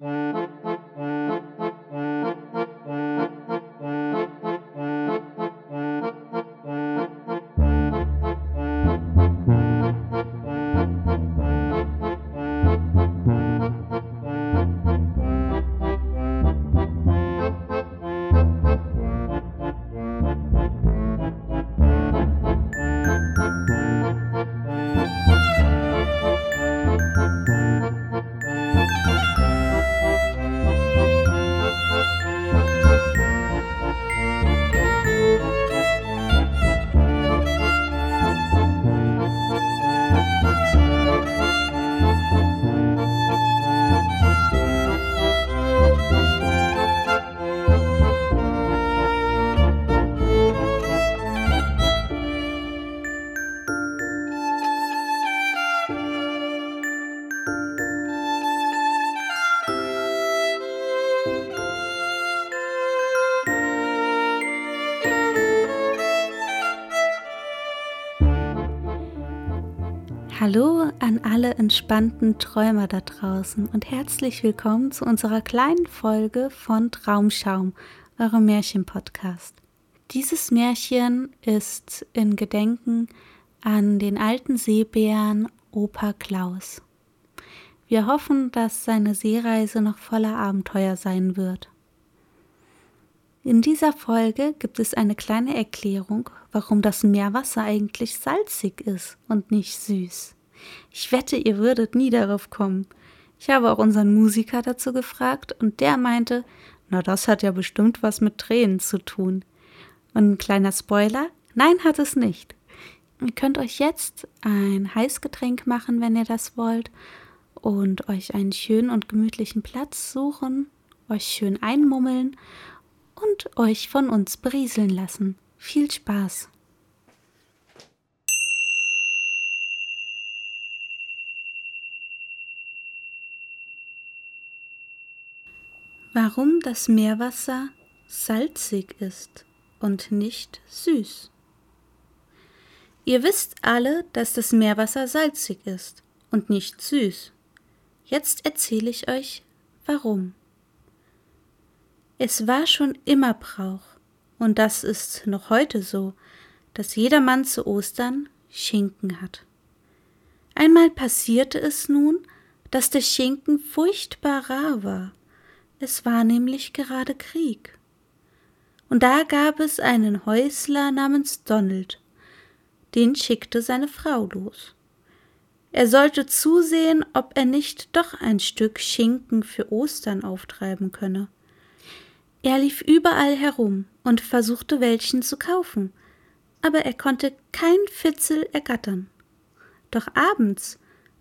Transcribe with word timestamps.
Mm-hmm. 0.00 0.47
Hallo 70.40 70.88
an 71.00 71.18
alle 71.24 71.54
entspannten 71.54 72.38
Träumer 72.38 72.86
da 72.86 73.00
draußen 73.00 73.66
und 73.66 73.90
herzlich 73.90 74.44
willkommen 74.44 74.92
zu 74.92 75.04
unserer 75.04 75.40
kleinen 75.40 75.88
Folge 75.88 76.48
von 76.50 76.92
Traumschaum, 76.92 77.72
eurem 78.20 78.44
Märchenpodcast. 78.44 79.56
Dieses 80.12 80.52
Märchen 80.52 81.34
ist 81.44 82.06
in 82.12 82.36
Gedenken 82.36 83.08
an 83.62 83.98
den 83.98 84.16
alten 84.16 84.58
Seebären 84.58 85.48
Opa 85.72 86.12
Klaus. 86.12 86.82
Wir 87.88 88.06
hoffen, 88.06 88.52
dass 88.52 88.84
seine 88.84 89.16
Seereise 89.16 89.80
noch 89.80 89.98
voller 89.98 90.36
Abenteuer 90.36 90.94
sein 90.94 91.36
wird. 91.36 91.68
In 93.48 93.62
dieser 93.62 93.94
Folge 93.94 94.54
gibt 94.58 94.78
es 94.78 94.92
eine 94.92 95.14
kleine 95.14 95.56
Erklärung, 95.56 96.28
warum 96.52 96.82
das 96.82 97.02
Meerwasser 97.02 97.62
eigentlich 97.62 98.18
salzig 98.18 98.82
ist 98.82 99.16
und 99.26 99.50
nicht 99.50 99.74
süß. 99.80 100.34
Ich 100.90 101.12
wette, 101.12 101.36
ihr 101.36 101.56
würdet 101.56 101.94
nie 101.94 102.10
darauf 102.10 102.50
kommen. 102.50 102.86
Ich 103.38 103.48
habe 103.48 103.70
auch 103.70 103.78
unseren 103.78 104.12
Musiker 104.12 104.60
dazu 104.60 104.92
gefragt 104.92 105.56
und 105.62 105.80
der 105.80 105.96
meinte, 105.96 106.44
na 106.90 107.00
das 107.00 107.26
hat 107.26 107.42
ja 107.42 107.50
bestimmt 107.52 108.02
was 108.02 108.20
mit 108.20 108.36
Tränen 108.36 108.80
zu 108.80 108.98
tun. 108.98 109.46
Und 110.12 110.32
ein 110.32 110.36
kleiner 110.36 110.72
Spoiler, 110.72 111.28
nein 111.54 111.82
hat 111.84 111.98
es 111.98 112.16
nicht. 112.16 112.54
Ihr 113.22 113.32
könnt 113.32 113.56
euch 113.56 113.78
jetzt 113.78 114.28
ein 114.42 114.94
Heißgetränk 114.94 115.66
machen, 115.66 116.02
wenn 116.02 116.16
ihr 116.16 116.24
das 116.24 116.58
wollt, 116.58 116.90
und 117.54 118.10
euch 118.10 118.34
einen 118.34 118.52
schönen 118.52 118.90
und 118.90 119.08
gemütlichen 119.08 119.62
Platz 119.62 120.12
suchen, 120.12 120.66
euch 121.08 121.24
schön 121.24 121.62
einmummeln 121.62 122.36
und 123.20 123.56
euch 123.56 123.88
von 123.88 124.10
uns 124.10 124.36
berieseln 124.36 124.90
lassen. 124.90 125.36
Viel 125.56 125.90
Spaß! 125.90 126.48
Warum 136.14 136.60
das 136.60 136.88
Meerwasser 136.88 137.68
salzig 138.08 138.96
ist 139.00 139.44
und 139.78 140.10
nicht 140.10 140.60
süß. 140.66 141.30
Ihr 143.04 143.22
wisst 143.22 143.54
alle, 143.62 144.04
dass 144.12 144.32
das 144.32 144.52
Meerwasser 144.52 145.06
salzig 145.06 145.66
ist 145.66 146.02
und 146.30 146.50
nicht 146.50 146.80
süß. 146.80 147.32
Jetzt 148.04 148.44
erzähle 148.44 148.90
ich 148.90 149.08
euch, 149.08 149.42
warum. 149.86 150.34
Es 152.20 152.48
war 152.48 152.66
schon 152.66 152.98
immer 153.04 153.32
Brauch, 153.34 153.84
und 154.40 154.58
das 154.58 154.82
ist 154.82 155.28
noch 155.28 155.50
heute 155.50 155.82
so, 155.82 156.14
dass 156.74 156.96
jedermann 156.96 157.44
zu 157.44 157.64
Ostern 157.64 158.28
Schinken 158.50 159.20
hat. 159.20 159.44
Einmal 160.56 160.90
passierte 160.90 161.60
es 161.60 161.88
nun, 161.88 162.18
dass 162.72 162.90
der 162.90 163.02
Schinken 163.02 163.60
furchtbar 163.60 164.50
rar 164.50 164.82
war. 164.82 165.12
Es 165.78 166.04
war 166.04 166.24
nämlich 166.24 166.72
gerade 166.72 167.14
Krieg. 167.14 167.78
Und 168.88 169.04
da 169.04 169.22
gab 169.22 169.60
es 169.60 169.78
einen 169.78 170.26
Häusler 170.26 170.90
namens 170.90 171.44
Donald, 171.44 172.00
den 172.96 173.14
schickte 173.14 173.62
seine 173.62 173.86
Frau 173.86 174.28
los. 174.32 174.74
Er 175.70 175.86
sollte 175.86 176.26
zusehen, 176.26 177.04
ob 177.12 177.36
er 177.36 177.44
nicht 177.44 177.94
doch 177.94 178.14
ein 178.14 178.40
Stück 178.40 178.80
Schinken 178.80 179.44
für 179.44 179.70
Ostern 179.70 180.24
auftreiben 180.24 180.90
könne. 180.90 181.28
Er 182.48 182.58
lief 182.58 182.80
überall 182.80 183.36
herum 183.36 183.84
und 184.04 184.22
versuchte 184.22 184.80
welchen 184.80 185.20
zu 185.20 185.36
kaufen, 185.36 185.92
aber 186.62 186.78
er 186.78 186.94
konnte 186.94 187.34
kein 187.52 187.76
Fitzel 187.92 188.48
ergattern. 188.54 189.10
Doch 189.90 190.06
abends 190.14 190.78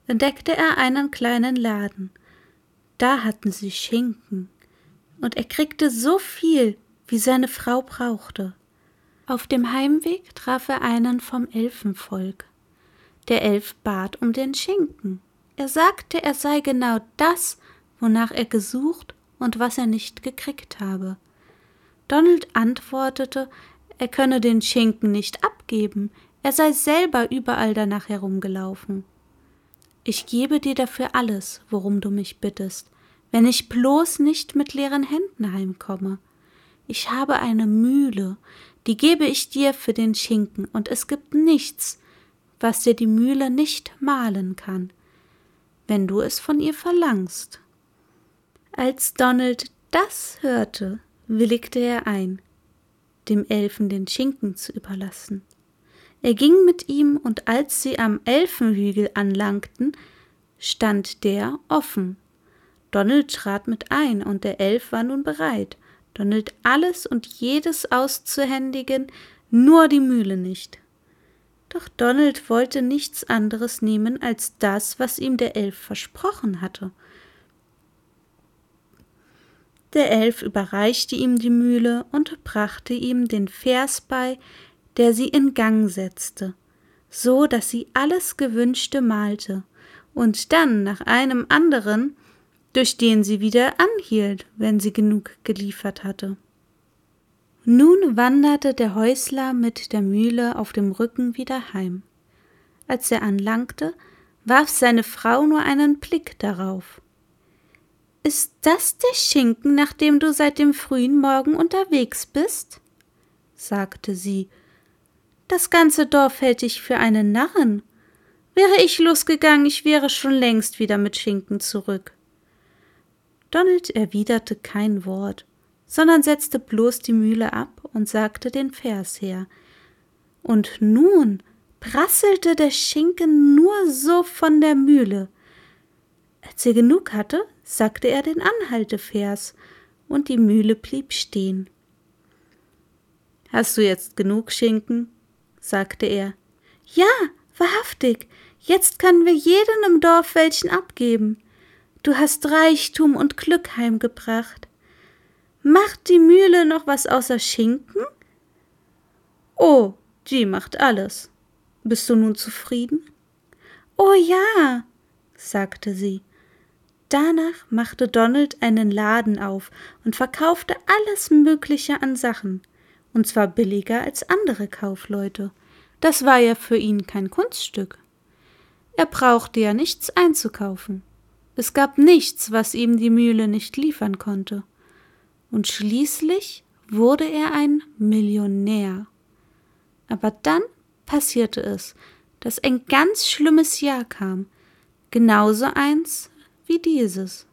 entdeckte 0.08 0.56
er 0.56 0.78
einen 0.78 1.12
kleinen 1.12 1.58
Laden. 1.58 2.12
Da 2.98 3.26
hatten 3.26 3.52
sie 3.52 3.72
Schinken, 3.72 4.48
und 5.20 5.36
er 5.36 5.44
kriegte 5.44 5.90
so 5.92 6.18
viel, 6.18 6.78
wie 7.08 7.18
seine 7.18 7.50
Frau 7.50 7.82
brauchte. 7.82 8.54
Auf 9.26 9.48
dem 9.48 9.74
Heimweg 9.74 10.34
traf 10.34 10.70
er 10.70 10.82
einen 10.82 11.20
vom 11.20 11.50
Elfenvolk. 11.50 12.46
Der 13.28 13.42
Elf 13.42 13.76
bat 13.84 14.22
um 14.22 14.32
den 14.32 14.54
Schinken. 14.54 15.20
Er 15.58 15.68
sagte, 15.68 16.24
er 16.24 16.36
sei 16.36 16.62
genau 16.62 17.00
das, 17.18 17.58
wonach 18.00 18.32
er 18.32 18.46
gesucht 18.46 19.14
und 19.40 19.59
was 19.59 19.78
er 19.78 19.88
nicht 19.88 20.24
gekriegt 20.24 20.80
habe. 20.80 21.18
Donald 22.08 22.48
antwortete, 22.56 23.50
er 23.98 24.08
könne 24.08 24.40
den 24.40 24.62
Schinken 24.62 25.12
nicht 25.12 25.44
abgeben, 25.44 26.12
er 26.44 26.52
sei 26.52 26.72
selber 26.72 27.31
überall 27.31 27.74
danach 27.74 28.09
herumgelaufen. 28.09 29.03
Ich 30.03 30.25
gebe 30.25 30.59
dir 30.59 30.75
dafür 30.75 31.09
alles, 31.14 31.62
worum 31.70 32.00
du 32.00 32.09
mich 32.09 32.38
bittest, 32.38 32.90
wenn 33.31 33.46
ich 33.46 33.68
bloß 33.68 34.20
nicht 34.20 34.56
mit 34.56 34.74
leeren 34.74 35.03
Händen 35.03 35.52
heimkomme. 35.52 36.19
Ich 36.88 37.12
habe 37.12 37.40
eine 37.40 37.68
Mühle, 37.68 38.38
die 38.86 38.96
gebe 38.96 39.25
ich 39.25 39.50
dir 39.50 39.74
für 39.74 39.94
den 39.94 40.16
Schinken, 40.16 40.66
und 40.72 40.88
es 40.88 41.08
gibt 41.08 41.34
nichts, 41.34 42.00
was 42.62 42.81
dir 42.81 42.94
die 42.94 43.08
Mühle 43.08 43.50
nicht 43.50 43.92
mahlen 44.00 44.56
kann, 44.56 44.92
wenn 45.88 46.08
du 46.08 46.22
es 46.22 46.40
von 46.40 46.62
ihr 46.62 46.74
verlangst. 46.74 47.59
Als 48.80 49.16
Donald 49.16 49.72
das 49.90 50.38
hörte, 50.42 51.00
willigte 51.26 51.80
er 51.80 52.06
ein, 52.06 52.40
dem 53.28 53.44
Elfen 53.50 53.90
den 53.90 54.06
Schinken 54.06 54.56
zu 54.56 54.72
überlassen. 54.72 55.42
Er 56.22 56.36
ging 56.36 56.64
mit 56.64 56.88
ihm, 56.88 57.18
und 57.18 57.48
als 57.48 57.82
sie 57.82 57.98
am 57.98 58.20
Elfenhügel 58.26 59.10
anlangten, 59.16 59.98
stand 60.60 61.24
der 61.24 61.58
offen. 61.70 62.18
Donald 62.92 63.34
trat 63.34 63.68
mit 63.68 63.92
ein, 63.92 64.22
und 64.22 64.44
der 64.44 64.62
Elf 64.62 64.92
war 64.92 65.01
nun 65.01 65.24
bereit, 65.24 65.75
Donald 66.13 66.54
alles 66.62 67.07
und 67.07 67.25
jedes 67.25 67.92
auszuhändigen, 67.92 69.07
nur 69.50 69.88
die 69.88 70.00
Mühle 70.00 70.38
nicht. 70.38 70.78
Doch 71.69 71.90
Donald 71.90 72.48
wollte 72.48 72.84
nichts 72.84 73.24
anderes 73.24 73.81
nehmen 73.81 74.22
als 74.22 74.56
das, 74.60 75.00
was 75.00 75.18
ihm 75.18 75.38
der 75.38 75.56
Elf 75.56 75.75
versprochen 75.75 76.62
hatte, 76.62 76.92
der 79.98 80.12
Elf 80.12 80.44
überreichte 80.44 81.16
ihm 81.16 81.38
die 81.38 81.50
Mühle 81.50 82.06
und 82.12 82.44
brachte 82.44 82.94
ihm 82.94 83.28
den 83.28 83.48
Vers 83.48 84.00
bei, 84.00 84.40
der 84.96 85.14
sie 85.14 85.28
in 85.28 85.54
Gang 85.56 85.90
setzte, 85.90 86.54
so 87.10 87.48
dass 87.48 87.70
sie 87.70 87.88
alles 87.94 88.38
Gewünschte 88.38 89.02
malte, 89.02 89.64
und 90.14 90.54
dann 90.54 90.84
nach 90.84 91.02
einem 91.02 91.46
anderen, 91.50 92.16
durch 92.74 92.98
den 92.98 93.24
sie 93.24 93.40
wieder 93.40 93.74
anhielt, 93.80 94.46
wenn 94.56 94.80
sie 94.80 94.94
genug 94.94 95.32
geliefert 95.44 96.04
hatte. 96.04 96.38
Nun 97.66 98.16
wanderte 98.16 98.74
der 98.74 98.96
Häusler 98.96 99.54
mit 99.54 99.94
der 99.94 100.02
Mühle 100.02 100.58
auf 100.58 100.74
dem 100.74 100.92
Rücken 100.92 101.38
wieder 101.38 101.74
heim. 101.74 102.04
Als 102.88 103.12
er 103.12 103.24
anlangte, 103.24 103.94
warf 104.46 104.70
seine 104.70 105.04
Frau 105.04 105.46
nur 105.46 105.60
einen 105.60 106.00
Blick 106.00 106.40
darauf. 106.40 107.02
Ist 108.24 108.54
das 108.62 108.98
der 108.98 109.14
Schinken, 109.14 109.75
nach 109.75 109.94
dem 109.94 110.19
du 110.19 110.34
seit 110.34 110.60
dem 110.60 110.74
frühen 110.74 111.19
Morgen 111.19 111.56
unterwegs 111.56 112.25
bist? 112.25 112.81
sagte 113.56 114.16
sie. 114.16 114.50
Das 115.48 115.69
ganze 115.69 116.06
Dorf 116.06 116.42
hält 116.42 116.62
dich 116.62 116.81
für 116.81 116.98
einen 116.98 117.31
Narren. 117.31 117.84
Wäre 118.54 118.84
ich 118.84 119.00
losgegangen, 119.00 119.66
ich 119.66 119.86
wäre 119.86 120.10
schon 120.10 120.34
längst 120.34 120.80
wieder 120.80 120.98
mit 120.98 121.16
Schinken 121.16 121.60
zurück. 121.60 122.14
Donald 123.52 123.92
erwiderte 123.92 124.56
kein 124.56 125.06
Wort, 125.06 125.46
sondern 125.86 126.22
setzte 126.22 126.60
bloß 126.60 127.00
die 127.00 127.13
Mühle 127.13 127.54
ab 127.54 127.81
und 127.94 128.10
sagte 128.10 128.52
den 128.52 128.72
Vers 128.72 129.22
her. 129.22 129.48
Und 130.44 130.78
nun 130.80 131.42
prasselte 131.80 132.56
der 132.56 132.72
Schinken 132.72 133.56
nur 133.56 133.90
so 133.90 134.24
von 134.24 134.60
der 134.60 134.75
Mühle. 134.75 135.30
Als 136.42 136.66
er 136.66 136.74
genug 136.74 137.13
hatte, 137.13 137.46
sagte 137.69 138.08
er 138.08 138.22
den 138.22 138.42
Anhaltevers, 138.42 139.54
und 140.08 140.30
die 140.30 140.38
Mühle 140.38 140.74
blieb 140.74 141.12
stehen. 141.12 141.69
Hast 143.52 143.75
du 143.75 143.81
jetzt 143.81 144.16
genug 144.16 144.54
Schinken? 144.54 145.12
sagte 145.60 146.06
er. 146.06 146.34
Ja, 146.86 147.10
wahrhaftig, 147.58 148.30
jetzt 148.62 149.00
können 149.00 149.25
wir 149.25 149.34
jedem 149.34 149.84
im 149.86 150.00
Dorf 150.00 150.34
welchen 150.36 150.69
abgeben. 150.69 151.44
Du 152.04 152.16
hast 152.16 152.50
Reichtum 152.50 153.18
und 153.18 153.36
Glück 153.36 153.75
heimgebracht. 153.75 154.70
Macht 155.62 156.08
die 156.08 156.20
Mühle 156.20 156.66
noch 156.66 156.88
was 156.88 157.06
außer 157.06 157.38
Schinken? 157.38 158.06
Oh, 159.58 159.96
die 160.28 160.46
macht 160.46 160.80
alles. 160.80 161.30
Bist 161.84 162.10
du 162.10 162.16
nun 162.16 162.36
zufrieden? 162.36 163.12
Oh 163.98 164.13
ja, 164.13 164.86
sagte 165.36 165.94
sie. 165.94 166.22
Danach 167.09 167.69
machte 167.69 168.07
Donald 168.07 168.62
einen 168.62 168.92
Laden 168.92 169.39
auf 169.39 169.71
und 170.04 170.15
verkaufte 170.15 170.75
alles 170.86 171.30
Mögliche 171.30 172.01
an 172.01 172.15
Sachen, 172.15 172.62
und 173.13 173.27
zwar 173.27 173.48
billiger 173.48 174.01
als 174.01 174.27
andere 174.30 174.68
Kaufleute. 174.68 175.51
Das 176.01 176.25
war 176.25 176.38
ja 176.38 176.56
für 176.56 176.77
ihn 176.77 177.07
kein 177.07 177.30
Kunststück. 177.30 177.98
Er 178.98 179.06
brauchte 179.06 179.59
ja 179.59 179.74
nichts 179.74 180.09
einzukaufen. 180.12 181.01
Es 181.56 181.74
gab 181.74 181.98
nichts, 181.98 182.51
was 182.51 182.75
ihm 182.75 182.98
die 182.98 183.10
Mühle 183.10 183.48
nicht 183.48 183.77
liefern 183.77 184.19
konnte. 184.19 184.63
Und 185.50 185.68
schließlich 185.68 186.63
wurde 186.92 187.25
er 187.25 187.53
ein 187.53 187.83
Millionär. 187.98 189.07
Aber 190.10 190.31
dann 190.44 190.62
passierte 191.06 191.62
es, 191.62 191.95
dass 192.42 192.60
ein 192.60 192.86
ganz 192.86 193.27
schlimmes 193.27 193.81
Jahr 193.81 194.03
kam, 194.03 194.48
genauso 195.10 195.65
eins 195.74 196.30
wie 196.68 196.80
dieses. 196.80 197.48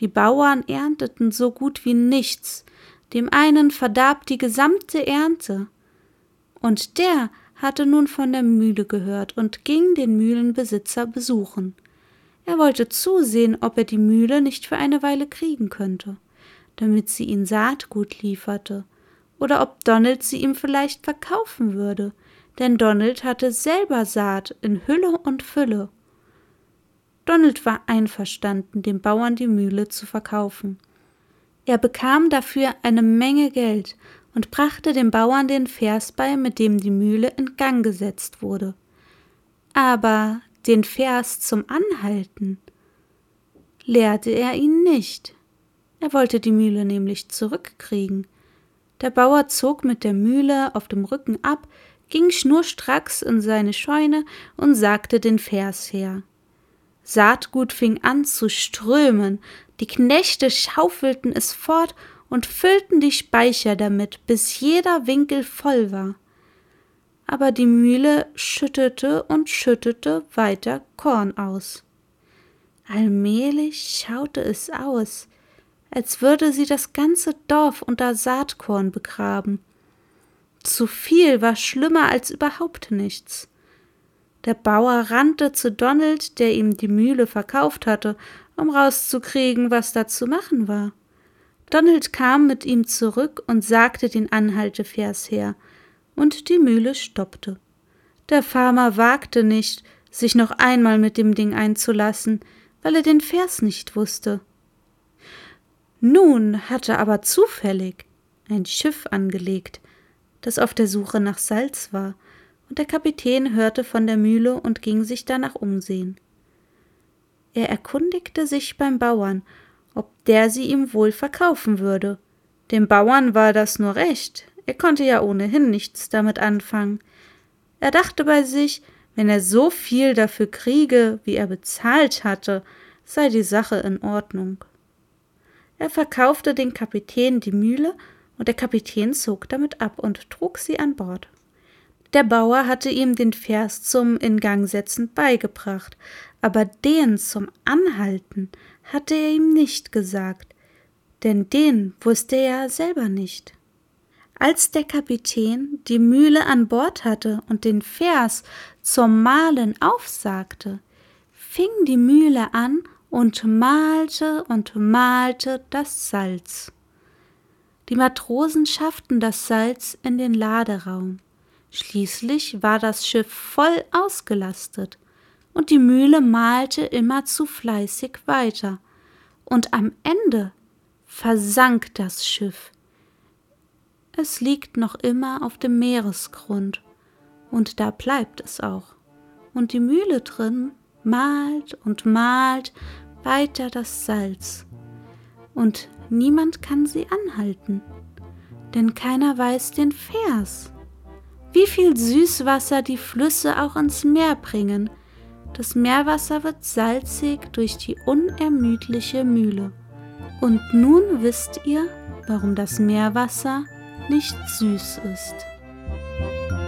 Die 0.00 0.08
Bauern 0.08 0.66
ernteten 0.66 1.30
so 1.30 1.50
gut 1.50 1.84
wie 1.84 1.94
nichts, 1.94 2.64
dem 3.12 3.28
einen 3.32 3.70
verdarb 3.70 4.26
die 4.26 4.38
gesamte 4.38 5.06
Ernte, 5.06 5.66
und 6.60 6.98
der 6.98 7.30
hatte 7.56 7.86
nun 7.86 8.06
von 8.06 8.32
der 8.32 8.42
Mühle 8.42 8.84
gehört 8.84 9.36
und 9.36 9.64
ging 9.64 9.94
den 9.94 10.16
Mühlenbesitzer 10.16 11.06
besuchen. 11.06 11.74
Er 12.46 12.58
wollte 12.58 12.88
zusehen, 12.88 13.58
ob 13.60 13.76
er 13.76 13.84
die 13.84 13.98
Mühle 13.98 14.40
nicht 14.40 14.66
für 14.66 14.76
eine 14.76 15.02
Weile 15.02 15.26
kriegen 15.26 15.68
könnte, 15.68 16.16
damit 16.76 17.08
sie 17.10 17.24
ihn 17.24 17.44
Saatgut 17.44 18.22
lieferte, 18.22 18.84
oder 19.38 19.62
ob 19.62 19.84
Donald 19.84 20.22
sie 20.22 20.42
ihm 20.42 20.54
vielleicht 20.54 21.04
verkaufen 21.04 21.74
würde, 21.74 22.12
denn 22.58 22.76
Donald 22.76 23.24
hatte 23.24 23.52
selber 23.52 24.04
Saat 24.04 24.56
in 24.60 24.86
Hülle 24.86 25.18
und 25.18 25.42
Fülle. 25.42 25.88
Donald 27.24 27.64
war 27.66 27.82
einverstanden, 27.86 28.82
dem 28.82 29.00
Bauern 29.00 29.36
die 29.36 29.46
Mühle 29.46 29.88
zu 29.88 30.06
verkaufen. 30.06 30.78
Er 31.66 31.78
bekam 31.78 32.30
dafür 32.30 32.74
eine 32.82 33.02
Menge 33.02 33.50
Geld 33.50 33.96
und 34.34 34.50
brachte 34.50 34.92
dem 34.92 35.10
Bauern 35.10 35.48
den 35.48 35.66
Vers 35.66 36.12
bei, 36.12 36.36
mit 36.36 36.58
dem 36.58 36.78
die 36.78 36.90
Mühle 36.90 37.32
in 37.36 37.56
Gang 37.56 37.84
gesetzt 37.84 38.42
wurde. 38.42 38.74
Aber 39.72 40.40
den 40.66 40.84
Vers 40.84 41.40
zum 41.40 41.64
Anhalten 41.68 42.58
lehrte 43.84 44.30
er 44.30 44.54
ihn 44.54 44.82
nicht. 44.82 45.34
Er 46.00 46.12
wollte 46.12 46.40
die 46.40 46.52
Mühle 46.52 46.84
nämlich 46.84 47.28
zurückkriegen. 47.28 48.26
Der 49.00 49.10
Bauer 49.10 49.48
zog 49.48 49.84
mit 49.84 50.04
der 50.04 50.12
Mühle 50.12 50.74
auf 50.74 50.88
dem 50.88 51.04
Rücken 51.04 51.38
ab, 51.42 51.68
ging 52.08 52.30
schnurstracks 52.30 53.22
in 53.22 53.40
seine 53.40 53.72
Scheune 53.72 54.24
und 54.56 54.74
sagte 54.74 55.20
den 55.20 55.38
Vers 55.38 55.92
her. 55.92 56.22
Saatgut 57.10 57.72
fing 57.72 58.04
an 58.04 58.24
zu 58.24 58.48
strömen, 58.48 59.40
die 59.80 59.88
Knechte 59.88 60.48
schaufelten 60.48 61.32
es 61.32 61.52
fort 61.52 61.96
und 62.28 62.46
füllten 62.46 63.00
die 63.00 63.10
Speicher 63.10 63.74
damit, 63.74 64.24
bis 64.28 64.60
jeder 64.60 65.08
Winkel 65.08 65.42
voll 65.42 65.90
war. 65.90 66.14
Aber 67.26 67.50
die 67.50 67.66
Mühle 67.66 68.26
schüttete 68.36 69.24
und 69.24 69.50
schüttete 69.50 70.22
weiter 70.36 70.82
Korn 70.96 71.36
aus. 71.36 71.82
Allmählich 72.86 74.04
schaute 74.06 74.42
es 74.42 74.70
aus, 74.70 75.26
als 75.90 76.22
würde 76.22 76.52
sie 76.52 76.66
das 76.66 76.92
ganze 76.92 77.34
Dorf 77.48 77.82
unter 77.82 78.14
Saatkorn 78.14 78.92
begraben. 78.92 79.58
Zu 80.62 80.86
viel 80.86 81.42
war 81.42 81.56
schlimmer 81.56 82.08
als 82.08 82.30
überhaupt 82.30 82.92
nichts. 82.92 83.49
Der 84.44 84.54
Bauer 84.54 85.10
rannte 85.10 85.52
zu 85.52 85.70
Donald, 85.70 86.38
der 86.38 86.54
ihm 86.54 86.76
die 86.76 86.88
Mühle 86.88 87.26
verkauft 87.26 87.86
hatte, 87.86 88.16
um 88.56 88.70
rauszukriegen, 88.70 89.70
was 89.70 89.92
da 89.92 90.06
zu 90.06 90.26
machen 90.26 90.66
war. 90.66 90.92
Donald 91.68 92.12
kam 92.12 92.46
mit 92.46 92.64
ihm 92.64 92.86
zurück 92.86 93.42
und 93.46 93.64
sagte 93.64 94.08
den 94.08 94.32
Anhaltevers 94.32 95.30
her, 95.30 95.54
und 96.16 96.48
die 96.48 96.58
Mühle 96.58 96.94
stoppte. 96.94 97.58
Der 98.28 98.42
Farmer 98.42 98.96
wagte 98.96 99.44
nicht, 99.44 99.84
sich 100.10 100.34
noch 100.34 100.50
einmal 100.50 100.98
mit 100.98 101.16
dem 101.16 101.34
Ding 101.34 101.54
einzulassen, 101.54 102.40
weil 102.82 102.96
er 102.96 103.02
den 103.02 103.20
Vers 103.20 103.62
nicht 103.62 103.94
wusste. 103.94 104.40
Nun 106.00 106.68
hatte 106.68 106.98
aber 106.98 107.22
zufällig 107.22 108.06
ein 108.48 108.66
Schiff 108.66 109.06
angelegt, 109.10 109.80
das 110.40 110.58
auf 110.58 110.74
der 110.74 110.86
Suche 110.86 111.20
nach 111.20 111.38
Salz 111.38 111.92
war, 111.92 112.14
und 112.70 112.78
der 112.78 112.86
Kapitän 112.86 113.54
hörte 113.54 113.82
von 113.82 114.06
der 114.06 114.16
Mühle 114.16 114.54
und 114.54 114.80
ging 114.80 115.02
sich 115.02 115.24
danach 115.24 115.56
umsehen. 115.56 116.16
Er 117.52 117.68
erkundigte 117.68 118.46
sich 118.46 118.78
beim 118.78 119.00
Bauern, 119.00 119.42
ob 119.96 120.08
der 120.26 120.50
sie 120.50 120.66
ihm 120.66 120.94
wohl 120.94 121.10
verkaufen 121.10 121.80
würde. 121.80 122.18
Dem 122.70 122.86
Bauern 122.86 123.34
war 123.34 123.52
das 123.52 123.80
nur 123.80 123.96
recht, 123.96 124.46
er 124.66 124.74
konnte 124.74 125.02
ja 125.02 125.20
ohnehin 125.20 125.68
nichts 125.68 126.10
damit 126.10 126.38
anfangen. 126.38 127.00
Er 127.80 127.90
dachte 127.90 128.24
bei 128.24 128.44
sich, 128.44 128.82
wenn 129.16 129.28
er 129.28 129.40
so 129.40 129.68
viel 129.70 130.14
dafür 130.14 130.48
kriege, 130.48 131.18
wie 131.24 131.34
er 131.34 131.48
bezahlt 131.48 132.22
hatte, 132.22 132.62
sei 133.04 133.30
die 133.30 133.42
Sache 133.42 133.76
in 133.78 134.00
Ordnung. 134.00 134.64
Er 135.78 135.90
verkaufte 135.90 136.54
den 136.54 136.72
Kapitän 136.72 137.40
die 137.40 137.52
Mühle, 137.52 137.96
und 138.38 138.46
der 138.46 138.54
Kapitän 138.54 139.12
zog 139.12 139.48
damit 139.48 139.80
ab 139.80 139.98
und 139.98 140.30
trug 140.30 140.58
sie 140.58 140.78
an 140.78 140.94
Bord. 140.94 141.28
Der 142.12 142.24
Bauer 142.24 142.66
hatte 142.66 142.90
ihm 142.90 143.14
den 143.14 143.32
Vers 143.32 143.82
zum 143.82 144.16
Ingangsetzen 144.16 145.12
beigebracht, 145.12 145.96
aber 146.42 146.64
den 146.64 147.18
zum 147.18 147.48
Anhalten 147.64 148.50
hatte 148.84 149.14
er 149.14 149.30
ihm 149.30 149.52
nicht 149.52 149.92
gesagt, 149.92 150.54
denn 151.22 151.48
den 151.50 151.94
wusste 152.00 152.36
er 152.36 152.68
selber 152.68 153.08
nicht. 153.08 153.52
Als 154.38 154.70
der 154.70 154.84
Kapitän 154.84 155.80
die 155.86 155.98
Mühle 155.98 156.46
an 156.46 156.66
Bord 156.66 157.04
hatte 157.04 157.42
und 157.48 157.64
den 157.64 157.82
Vers 157.82 158.42
zum 158.80 159.22
Malen 159.22 159.74
aufsagte, 159.80 160.80
fing 161.32 161.68
die 161.86 161.98
Mühle 161.98 162.54
an 162.54 162.82
und 163.10 163.44
malte 163.44 164.44
und 164.44 164.74
malte 164.74 165.62
das 165.70 166.08
Salz. 166.08 166.72
Die 167.90 167.96
Matrosen 167.96 168.66
schafften 168.66 169.20
das 169.20 169.46
Salz 169.46 169.98
in 170.02 170.16
den 170.16 170.32
Laderaum. 170.32 171.18
Schließlich 171.70 172.62
war 172.62 172.78
das 172.78 173.06
Schiff 173.06 173.32
voll 173.32 173.84
ausgelastet, 173.92 174.98
und 175.52 175.70
die 175.70 175.78
Mühle 175.78 176.20
malte 176.20 176.82
immer 176.82 177.24
zu 177.24 177.46
fleißig 177.46 178.18
weiter, 178.26 178.78
und 179.44 179.72
am 179.72 179.92
Ende 180.02 180.52
versank 181.06 181.94
das 181.94 182.26
Schiff. 182.26 182.72
Es 184.16 184.40
liegt 184.40 184.76
noch 184.76 184.96
immer 184.96 185.42
auf 185.44 185.58
dem 185.58 185.78
Meeresgrund, 185.78 186.82
und 187.50 187.78
da 187.78 187.90
bleibt 187.90 188.40
es 188.40 188.60
auch, 188.60 188.94
und 189.54 189.72
die 189.72 189.80
Mühle 189.80 190.20
drin 190.20 190.72
malt 191.04 191.78
und 191.84 192.04
malt 192.04 192.72
weiter 193.22 193.70
das 193.70 194.06
Salz, 194.06 194.66
und 195.54 195.88
niemand 196.10 196.62
kann 196.62 196.86
sie 196.86 197.06
anhalten, 197.08 197.80
denn 198.74 198.94
keiner 198.94 199.38
weiß 199.38 199.72
den 199.72 199.92
Vers 199.92 200.72
wie 201.52 201.66
viel 201.66 201.96
Süßwasser 201.96 202.82
die 202.82 202.96
Flüsse 202.96 203.60
auch 203.60 203.76
ins 203.76 204.04
Meer 204.04 204.36
bringen. 204.36 204.88
Das 205.54 205.74
Meerwasser 205.74 206.44
wird 206.44 206.64
salzig 206.64 207.52
durch 207.52 207.76
die 207.76 207.96
unermüdliche 208.06 209.24
Mühle. 209.24 209.72
Und 210.40 210.60
nun 210.72 211.22
wisst 211.22 211.60
ihr, 211.64 211.88
warum 212.28 212.54
das 212.54 212.78
Meerwasser 212.78 213.64
nicht 214.08 214.36
süß 214.58 215.00
ist. 215.12 215.34
Musik 216.20 216.60